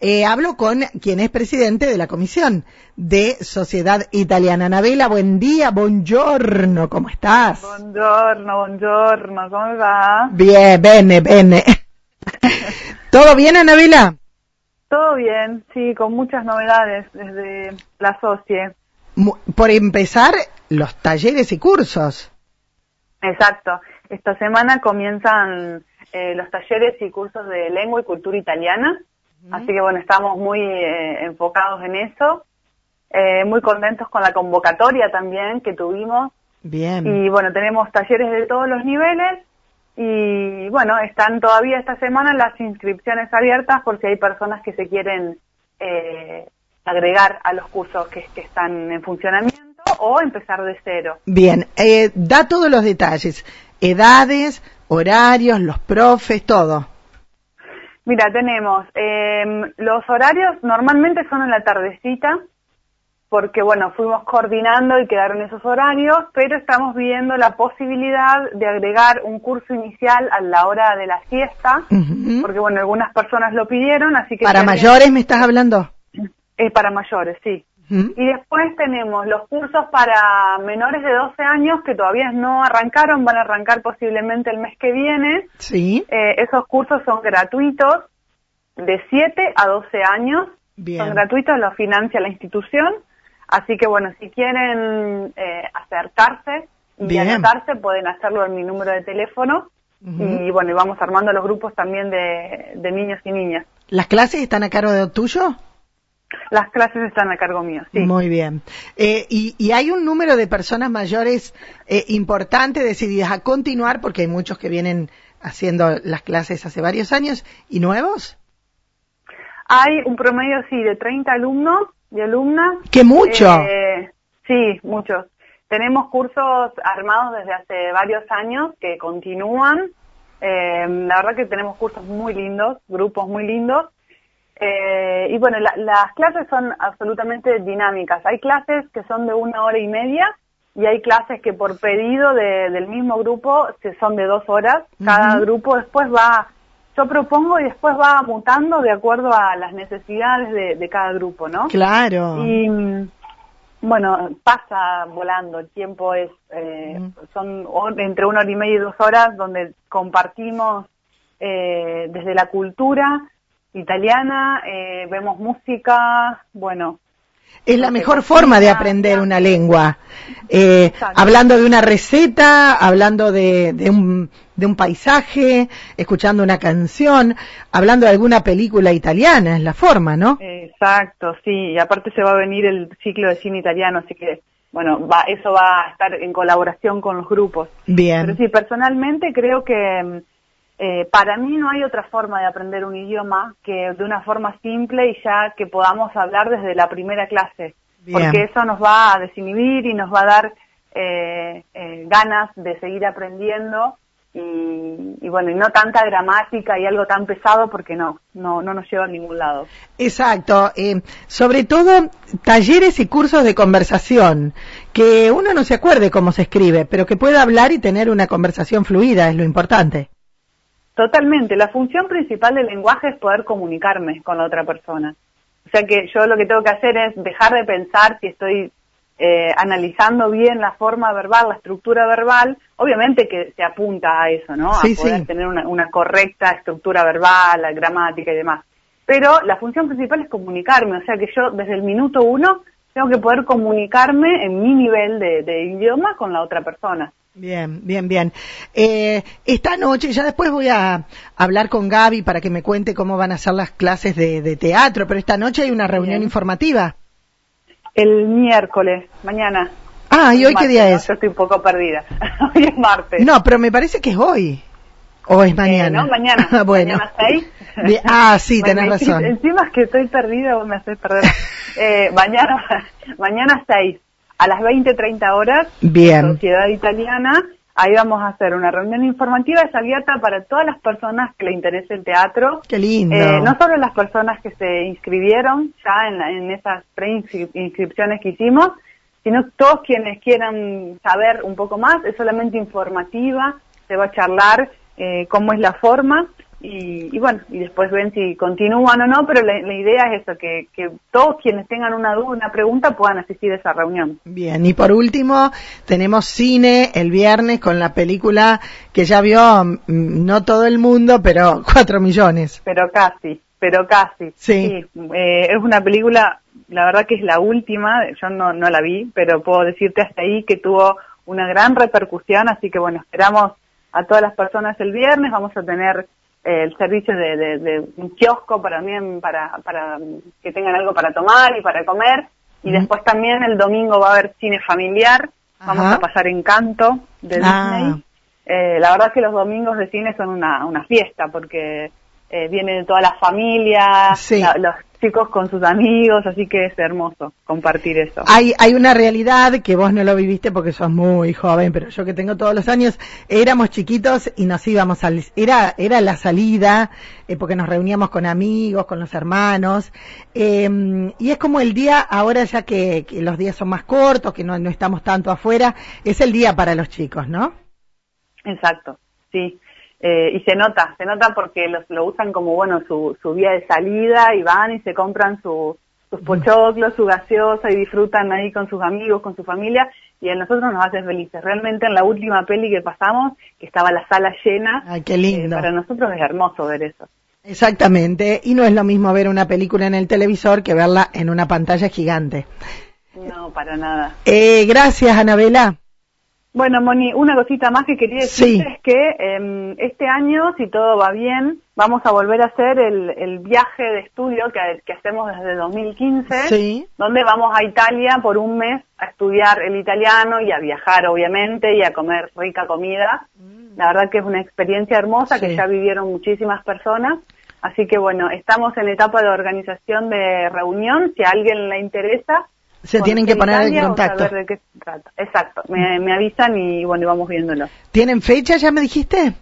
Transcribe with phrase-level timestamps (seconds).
[0.00, 2.64] Eh, hablo con quien es presidente de la Comisión
[2.94, 4.66] de Sociedad Italiana.
[4.66, 7.62] Anabela, buen día, buongiorno, ¿cómo estás?
[7.62, 10.28] Buongiorno, buongiorno, ¿cómo va?
[10.30, 11.64] Bien, bene, bene.
[13.10, 14.14] ¿Todo bien, Anabela?
[14.88, 18.76] Todo bien, sí, con muchas novedades desde la SOCIE.
[19.56, 20.34] Por empezar,
[20.68, 22.32] los talleres y cursos.
[23.20, 23.80] Exacto.
[24.08, 28.96] Esta semana comienzan eh, los talleres y cursos de lengua y cultura italiana.
[29.50, 32.44] Así que bueno, estamos muy eh, enfocados en eso.
[33.10, 36.32] Eh, muy contentos con la convocatoria también que tuvimos.
[36.62, 37.06] Bien.
[37.06, 39.44] Y bueno, tenemos talleres de todos los niveles.
[39.96, 44.88] Y bueno, están todavía esta semana las inscripciones abiertas por si hay personas que se
[44.88, 45.38] quieren
[46.84, 49.58] agregar a los cursos que, que están en funcionamiento
[50.00, 51.18] o empezar de cero.
[51.24, 51.66] Bien,
[52.14, 53.44] da todos los detalles,
[53.80, 56.86] edades, horarios, los profes, todo.
[58.08, 62.38] Mira, tenemos em, los horarios normalmente son en la tardecita,
[63.28, 69.20] porque bueno, fuimos coordinando y quedaron esos horarios, pero estamos viendo la posibilidad de agregar
[69.24, 71.84] un curso inicial a la hora de la siesta,
[72.40, 74.44] porque bueno, algunas personas lo pidieron, así que...
[74.46, 75.90] ¿Para mayores me estás hablando?
[76.56, 77.62] Es para mayores, sí.
[77.90, 83.36] Y después tenemos los cursos para menores de 12 años que todavía no arrancaron, van
[83.36, 85.46] a arrancar posiblemente el mes que viene.
[85.56, 86.04] Sí.
[86.08, 88.04] Eh, esos cursos son gratuitos,
[88.76, 90.48] de 7 a 12 años.
[90.76, 92.94] Son gratuitos, los financia la institución.
[93.48, 99.02] Así que bueno, si quieren eh, acercarse y anotarse, pueden hacerlo en mi número de
[99.02, 99.68] teléfono.
[100.00, 103.66] Y bueno, y vamos armando los grupos también de, de niños y niñas.
[103.88, 105.56] ¿Las clases están a cargo de tuyo?
[106.50, 108.00] Las clases están a cargo mío, sí.
[108.00, 108.60] Muy bien.
[108.96, 111.54] Eh, y, hay un número de personas mayores
[111.86, 117.12] eh, importante decididas a continuar, porque hay muchos que vienen haciendo las clases hace varios
[117.12, 118.38] años, ¿y nuevos?
[119.68, 122.76] Hay un promedio, sí, de 30 alumnos y alumnas.
[122.90, 123.46] ¡Qué mucho!
[123.62, 124.10] Eh,
[124.46, 125.26] sí, muchos.
[125.68, 129.90] Tenemos cursos armados desde hace varios años que continúan.
[130.40, 133.86] la verdad que tenemos cursos muy lindos, grupos muy lindos.
[134.60, 138.24] Eh, y bueno, las clases son absolutamente dinámicas.
[138.26, 140.36] Hay clases que son de una hora y media
[140.74, 144.84] y hay clases que por pedido del mismo grupo se son de dos horas.
[145.04, 146.48] Cada grupo después va,
[146.96, 151.68] yo propongo y después va mutando de acuerdo a las necesidades de, cada grupo, ¿no?
[151.68, 152.44] Claro.
[152.44, 152.68] Y
[153.80, 157.00] bueno, pasa volando, el tiempo es, eh,
[157.32, 157.66] son
[157.98, 160.86] entre una hora y media y dos horas donde compartimos
[161.40, 163.22] eh, desde la cultura,
[163.74, 166.98] italiana, eh, vemos música, bueno.
[167.66, 169.98] Es la mejor forma de aprender una lengua.
[170.48, 177.34] Eh, hablando de una receta, hablando de, de, un, de un paisaje, escuchando una canción,
[177.72, 180.38] hablando de alguna película italiana, es la forma, ¿no?
[180.40, 181.72] Exacto, sí.
[181.72, 184.40] Y aparte se va a venir el ciclo de cine italiano, así que
[184.70, 187.68] bueno, va, eso va a estar en colaboración con los grupos.
[187.86, 188.26] Bien.
[188.26, 190.22] Pero sí, personalmente creo que
[190.80, 194.56] eh, para mí no hay otra forma de aprender un idioma que de una forma
[194.62, 197.74] simple y ya que podamos hablar desde la primera clase,
[198.10, 200.54] porque eso nos va a desinhibir y nos va a dar
[200.94, 203.96] eh, eh, ganas de seguir aprendiendo
[204.34, 208.88] y, bueno, y no tanta gramática y algo tan pesado porque no, no, no nos
[208.88, 209.66] lleva a ningún lado.
[209.96, 210.70] Exacto,
[211.26, 212.08] sobre todo
[212.44, 214.54] talleres y cursos de conversación,
[214.92, 218.28] que uno no se acuerde cómo se escribe, pero que pueda hablar y tener una
[218.28, 220.08] conversación fluida es lo importante.
[220.98, 221.54] Totalmente.
[221.54, 225.14] La función principal del lenguaje es poder comunicarme con la otra persona.
[225.64, 228.72] O sea que yo lo que tengo que hacer es dejar de pensar si estoy
[229.16, 232.58] eh, analizando bien la forma verbal, la estructura verbal.
[232.74, 234.72] Obviamente que se apunta a eso, ¿no?
[234.72, 238.64] a poder tener una, una correcta estructura verbal, la gramática y demás.
[239.06, 240.98] Pero la función principal es comunicarme.
[240.98, 242.64] O sea que yo desde el minuto uno
[242.98, 247.12] tengo que poder comunicarme en mi nivel de idioma con la otra persona.
[247.38, 248.32] Bien, bien, bien.
[248.74, 251.04] Eh, esta noche, ya después voy a
[251.36, 255.06] hablar con Gaby para que me cuente cómo van a ser las clases de, teatro,
[255.06, 256.96] pero esta noche hay una reunión informativa.
[257.94, 259.70] El miércoles, mañana.
[260.10, 261.06] Ah, ¿y hoy qué día es?
[261.06, 262.04] Yo estoy un poco perdida.
[262.56, 263.24] hoy es martes.
[263.24, 264.60] No, pero me parece que es hoy.
[265.26, 266.00] ¿O es mañana?
[266.00, 266.48] Eh, no, mañana.
[266.66, 266.98] bueno.
[266.98, 268.02] Mañana seis.
[268.04, 269.24] ah, sí, tenés razón.
[269.24, 271.22] Encima es que estoy perdida, vos me haces perder.
[271.76, 272.64] Eh, mañana,
[273.18, 274.00] mañana seis
[274.38, 276.32] a las 20, 30 horas, Bien.
[276.32, 277.32] Sociedad Italiana.
[277.74, 281.52] Ahí vamos a hacer una reunión informativa, es abierta para todas las personas que le
[281.52, 282.60] interese el teatro.
[282.68, 283.14] Qué lindo.
[283.14, 288.72] Eh, no solo las personas que se inscribieron ya en, en esas preinscripciones que hicimos,
[289.22, 293.56] sino todos quienes quieran saber un poco más, es solamente informativa,
[293.86, 296.26] se va a charlar eh, cómo es la forma
[296.60, 300.66] y, bueno, y después ven si continúan o no, pero la, idea es eso, que,
[300.74, 304.18] que, todos quienes tengan una duda, una pregunta, puedan asistir a esa reunión.
[304.24, 305.52] Bien, y por último,
[305.86, 308.60] tenemos cine el viernes con la película
[308.92, 312.60] que ya vio mm, no todo el mundo, pero cuatro millones.
[312.64, 314.32] Pero casi, pero casi.
[314.34, 314.84] Sí.
[315.14, 319.08] Eh, es una película, la verdad que es la última, yo no, no la vi,
[319.14, 323.52] pero puedo decirte hasta ahí que tuvo una gran repercusión, así que bueno, esperamos
[323.92, 326.08] a todas las personas el viernes, vamos a tener
[326.48, 328.82] el servicio de, un kiosco para,
[329.20, 329.98] para, para
[330.42, 332.26] que tengan algo para tomar y para comer.
[332.62, 335.28] Y después también el domingo va a haber cine familiar.
[335.60, 337.76] Vamos a pasar Encanto de ah.
[337.76, 338.04] Disney.
[338.46, 341.90] Eh, la verdad es que los domingos de cine son una, una fiesta porque
[342.30, 344.14] eh, viene toda la familia,
[344.56, 348.22] los chicos con sus amigos, así que es hermoso compartir eso.
[348.26, 352.04] Hay, hay una realidad que vos no lo viviste porque sos muy joven, pero yo
[352.04, 352.98] que tengo todos los años,
[353.28, 356.90] éramos chiquitos y nos íbamos al, era, era la salida,
[357.26, 359.92] eh, porque nos reuníamos con amigos, con los hermanos,
[360.34, 364.44] em, y es como el día, ahora ya que, los días son más cortos, que
[364.44, 365.74] no, no estamos tanto afuera,
[366.04, 367.52] es el día para los chicos, ¿no?
[368.44, 368.98] Exacto,
[369.30, 369.58] sí.
[370.00, 373.50] Eh, y se nota, se nota porque los, lo usan como, bueno, su, su vía
[373.50, 375.76] de salida y van y se compran su,
[376.10, 379.90] sus pochoclos, su gaseosa y disfrutan ahí con sus amigos, con su familia
[380.20, 381.42] y a nosotros nos hace felices.
[381.42, 385.56] Realmente en la última peli que pasamos, que estaba la sala llena, Ay, qué lindo.
[385.56, 387.08] Eh, para nosotros es hermoso ver eso.
[387.44, 391.30] Exactamente, y no es lo mismo ver una película en el televisor que verla en
[391.30, 392.46] una pantalla gigante.
[393.14, 394.14] No, para nada.
[394.26, 395.76] Eh, gracias, Anabela.
[396.54, 400.96] Bueno, Moni, una cosita más que quería decir es que eh, este año, si todo
[400.96, 405.30] va bien, vamos a volver a hacer el, el viaje de estudio que, que, hacemos
[405.30, 410.58] desde 2015, donde vamos a Italia por un mes a estudiar el italiano y a
[410.58, 413.28] viajar, obviamente, y a comer rica comida.
[413.36, 413.76] Mm.
[413.76, 417.18] La verdad que es una experiencia hermosa que ya vivieron muchísimas personas.
[417.60, 421.12] Así que bueno, estamos en etapa de organización de reunión.
[421.16, 422.48] Si a alguien le interesa,
[422.82, 424.28] se tienen que poner en contacto.
[425.16, 427.68] Exacto, me, avisan y bueno, vamos viéndolo.
[427.90, 429.34] ¿Tienen fecha, ya me dijiste?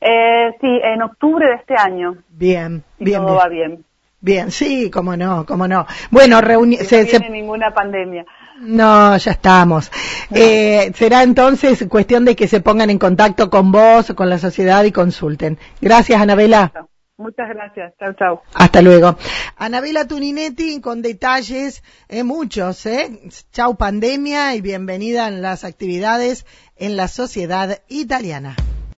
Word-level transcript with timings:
Eh, 0.00 0.50
sí, 0.60 0.80
en 0.82 1.02
octubre 1.02 1.46
de 1.46 1.54
este 1.54 1.74
año. 1.76 2.16
Bien, 2.30 2.82
bien. 2.98 3.20
Todo 3.20 3.34
va 3.36 3.48
bien. 3.48 3.84
Bien, 4.22 4.50
sí, 4.50 4.90
cómo 4.90 5.16
no, 5.16 5.46
cómo 5.46 5.66
no. 5.66 5.86
Bueno, 6.10 6.40
reunión. 6.40 6.82
No 6.82 6.88
se, 6.88 7.06
tiene 7.06 7.30
ninguna 7.30 7.72
pandemia. 7.72 8.26
No, 8.60 9.16
ya 9.16 9.32
estamos. 9.32 9.90
Eh, 10.34 10.92
será 10.94 11.22
entonces 11.22 11.86
cuestión 11.88 12.26
de 12.26 12.36
que 12.36 12.46
se 12.46 12.60
pongan 12.60 12.90
en 12.90 12.98
contacto 12.98 13.48
con 13.48 13.72
vos, 13.72 14.12
con 14.14 14.28
la 14.28 14.38
sociedad 14.38 14.84
y 14.84 14.92
consulten. 14.92 15.58
Gracias, 15.80 16.20
Anabela. 16.20 16.70
Muchas 17.20 17.50
gracias. 17.50 17.92
Chao, 17.98 18.14
chao. 18.14 18.42
Hasta 18.54 18.80
luego. 18.80 19.14
Anabela 19.56 20.08
Tuninetti 20.08 20.80
con 20.80 21.02
detalles, 21.02 21.82
eh, 22.08 22.24
muchos, 22.24 22.86
¿eh? 22.86 23.28
Chau 23.52 23.76
pandemia 23.76 24.54
y 24.54 24.62
bienvenida 24.62 25.28
en 25.28 25.42
las 25.42 25.64
actividades 25.64 26.46
en 26.76 26.96
la 26.96 27.08
sociedad 27.08 27.82
italiana. 27.88 28.56